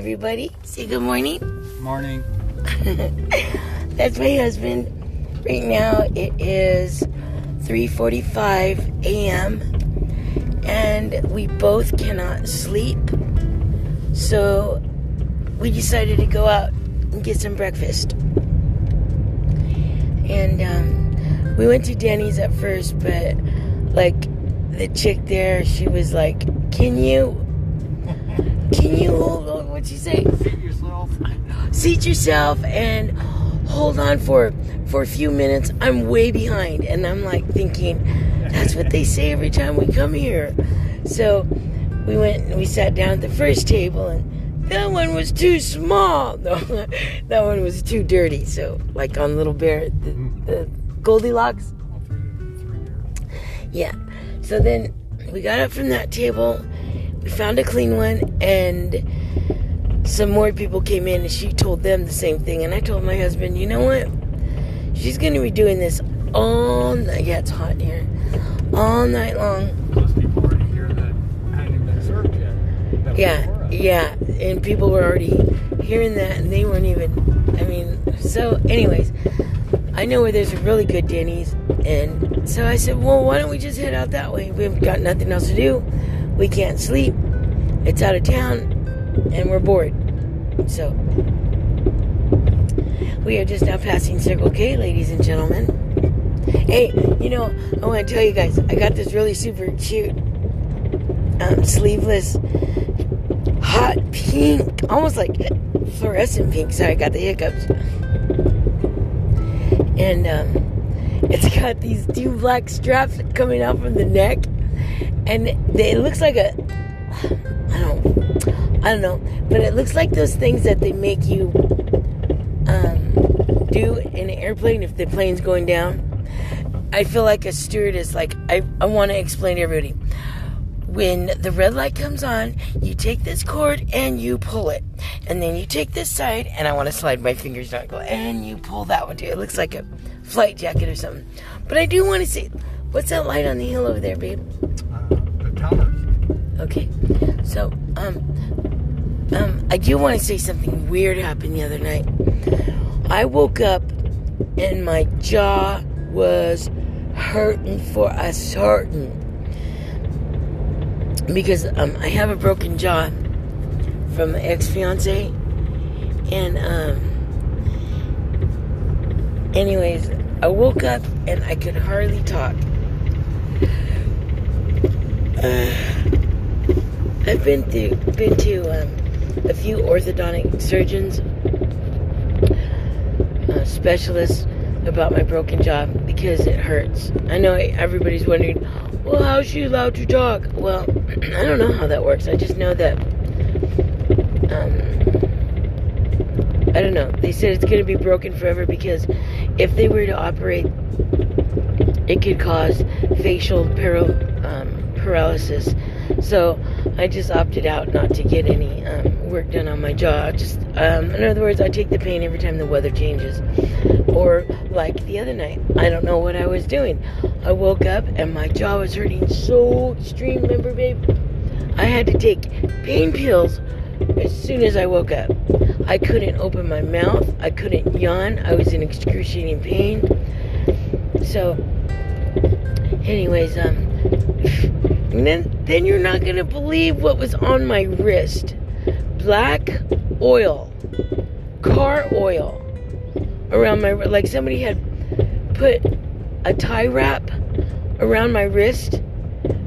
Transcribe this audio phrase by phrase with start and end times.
[0.00, 0.50] everybody.
[0.62, 1.38] Say good morning.
[1.82, 2.24] Morning.
[3.98, 4.88] That's my husband.
[5.44, 7.02] Right now it is
[7.68, 9.60] 3:45 a.m.
[10.64, 12.96] and we both cannot sleep.
[14.14, 14.80] So
[15.58, 16.70] we decided to go out
[17.12, 18.12] and get some breakfast.
[20.24, 23.36] And um, we went to Danny's at first, but
[23.92, 24.18] like
[24.72, 26.40] the chick there, she was like,
[26.72, 27.36] "Can you,
[28.72, 29.59] can you hold on?
[29.80, 30.26] What'd say?
[30.42, 31.10] Seat yourself.
[31.72, 33.18] Seat yourself and
[33.66, 34.52] hold on for
[34.88, 35.72] for a few minutes.
[35.80, 38.04] I'm way behind, and I'm like thinking,
[38.50, 40.54] that's what they say every time we come here.
[41.06, 41.46] So
[42.06, 45.58] we went and we sat down at the first table, and that one was too
[45.58, 46.36] small.
[47.28, 48.44] That one was too dirty.
[48.44, 50.10] So like on Little Bear, the,
[50.44, 50.68] the
[51.00, 51.72] Goldilocks.
[53.72, 53.94] Yeah.
[54.42, 54.92] So then
[55.32, 56.62] we got up from that table.
[57.22, 59.06] We found a clean one, and
[60.10, 62.64] some more people came in, and she told them the same thing.
[62.64, 64.08] And I told my husband, you know what?
[64.96, 66.00] She's going to be doing this
[66.34, 67.24] all night.
[67.24, 68.06] Yeah, it's hot here.
[68.74, 69.94] All night long.
[69.94, 71.14] Most people already here that
[71.54, 73.04] hadn't been served yet.
[73.04, 74.14] That Yeah, yeah.
[74.40, 75.36] And people were already
[75.82, 77.56] hearing that, and they weren't even.
[77.58, 79.12] I mean, so, anyways,
[79.94, 81.54] I know where there's a really good Denny's.
[81.84, 84.50] And so I said, well, why don't we just head out that way?
[84.50, 85.78] We've got nothing else to do.
[86.36, 87.14] We can't sleep.
[87.84, 88.58] It's out of town,
[89.32, 89.94] and we're bored.
[90.68, 90.90] So,
[93.24, 95.66] we are just now passing Circle K, ladies and gentlemen.
[96.46, 100.16] Hey, you know, I want to tell you guys, I got this really super cute
[101.40, 102.36] um, sleeveless
[103.62, 105.36] hot pink, almost like
[105.94, 106.72] fluorescent pink.
[106.72, 107.64] Sorry, I got the hiccups.
[109.98, 114.38] And um, it's got these two black straps coming out from the neck,
[115.26, 116.52] and it looks like a
[117.72, 118.29] I don't
[118.82, 119.18] I don't know,
[119.48, 121.52] but it looks like those things that they make you
[122.66, 126.06] um, do in an airplane if the plane's going down.
[126.92, 128.14] I feel like a stewardess.
[128.14, 129.94] Like I, I want to explain to everybody
[130.90, 134.82] when the red light comes on, you take this cord and you pull it.
[135.28, 137.98] And then you take this side, and I want to slide my fingers down, go,
[137.98, 139.26] and you pull that one too.
[139.26, 139.86] It looks like a
[140.24, 141.24] flight jacket or something.
[141.68, 142.46] But I do want to see,
[142.90, 144.40] what's that light on the hill over there, babe?
[144.92, 146.56] Uh, the.
[146.58, 146.88] Okay.
[147.44, 148.16] So, um,
[149.32, 152.06] um, I do want to say something weird happened the other night.
[153.10, 153.82] I woke up
[154.58, 156.70] and my jaw was
[157.14, 159.16] hurting for a certain
[161.32, 163.10] because um, I have a broken jaw
[164.14, 165.26] from my ex fiance,
[166.32, 166.98] and um,
[169.54, 170.10] anyways,
[170.42, 172.54] I woke up and I could hardly talk.
[175.42, 175.72] Uh,
[177.26, 181.20] I've been through been to um, a few orthodontic surgeons,
[183.50, 184.46] uh, specialists
[184.86, 187.12] about my broken jaw because it hurts.
[187.28, 188.66] I know everybody's wondering,
[189.04, 190.46] well, how's she allowed to talk?
[190.54, 192.28] Well, I don't know how that works.
[192.28, 192.98] I just know that.
[194.52, 194.90] Um,
[196.74, 197.10] I don't know.
[197.10, 199.06] They said it's going to be broken forever because
[199.58, 200.66] if they were to operate,
[202.06, 202.84] it could cause
[203.18, 205.74] facial paral- um, paralysis.
[206.22, 206.58] So
[206.98, 210.32] I just opted out not to get any um, work done on my jaw.
[210.32, 213.40] Just um, in other words, I take the pain every time the weather changes.
[214.08, 217.02] Or like the other night, I don't know what I was doing.
[217.44, 220.42] I woke up and my jaw was hurting so extreme.
[220.42, 221.02] Remember, babe?
[221.76, 222.50] I had to take
[222.84, 223.60] pain pills
[224.16, 225.30] as soon as I woke up.
[225.86, 227.34] I couldn't open my mouth.
[227.40, 228.38] I couldn't yawn.
[228.40, 230.02] I was in excruciating pain.
[231.24, 231.56] So,
[233.04, 233.89] anyways, um,
[235.12, 238.54] and then then you're not gonna believe what was on my wrist.
[239.18, 239.68] Black
[240.22, 240.72] oil,
[241.62, 242.60] car oil,
[243.50, 244.78] around my like somebody had
[245.54, 245.82] put
[246.44, 247.30] a tie wrap
[247.98, 249.02] around my wrist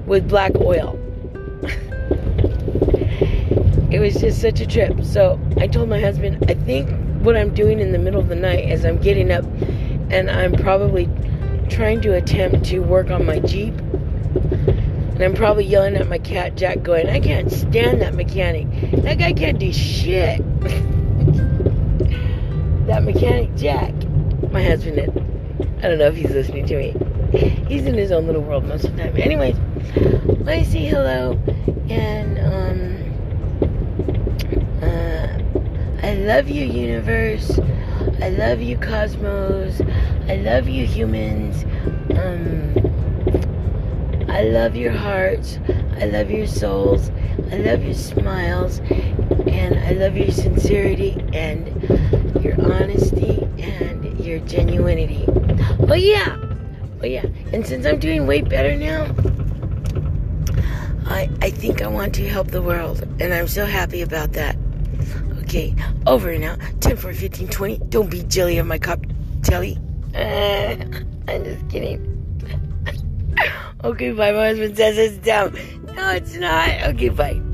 [0.05, 0.99] with black oil.
[3.91, 5.03] it was just such a trip.
[5.03, 6.89] So I told my husband, I think
[7.23, 9.45] what I'm doing in the middle of the night is I'm getting up
[10.09, 11.07] and I'm probably
[11.69, 13.73] trying to attempt to work on my Jeep.
[15.13, 18.67] And I'm probably yelling at my cat Jack, going, I can't stand that mechanic.
[19.03, 20.39] That guy can't do shit.
[22.87, 23.93] that mechanic Jack,
[24.51, 24.99] my husband.
[25.83, 26.95] I don't know if he's listening to me.
[27.67, 29.15] He's in his own little world most of the time.
[29.17, 29.55] Anyways,
[29.95, 31.39] let me say hello
[31.89, 32.97] and um
[34.81, 35.37] uh
[36.05, 37.59] I love you universe.
[38.21, 39.81] I love you cosmos.
[40.27, 41.63] I love you humans.
[42.17, 42.92] Um
[44.33, 45.59] I love your hearts.
[46.01, 47.11] I love your souls.
[47.51, 48.79] I love your smiles.
[49.45, 51.67] And I love your sincerity and
[52.43, 55.23] your honesty and your genuinity.
[55.87, 56.35] But yeah,
[56.99, 57.27] but yeah.
[57.51, 59.03] And since I'm doing way better now,
[61.05, 64.57] I I think I want to help the world, and I'm so happy about that.
[65.43, 65.75] Okay,
[66.07, 66.57] over and out.
[66.81, 67.77] 10 for 15, 20.
[67.89, 69.05] Don't be jelly on my cup,
[69.41, 69.77] jelly.
[70.15, 70.19] Uh,
[71.27, 72.22] I'm just kidding.
[73.83, 74.31] Okay, bye.
[74.31, 75.53] My husband says it's down.
[75.95, 76.69] No, it's not.
[76.93, 77.52] Okay, bye.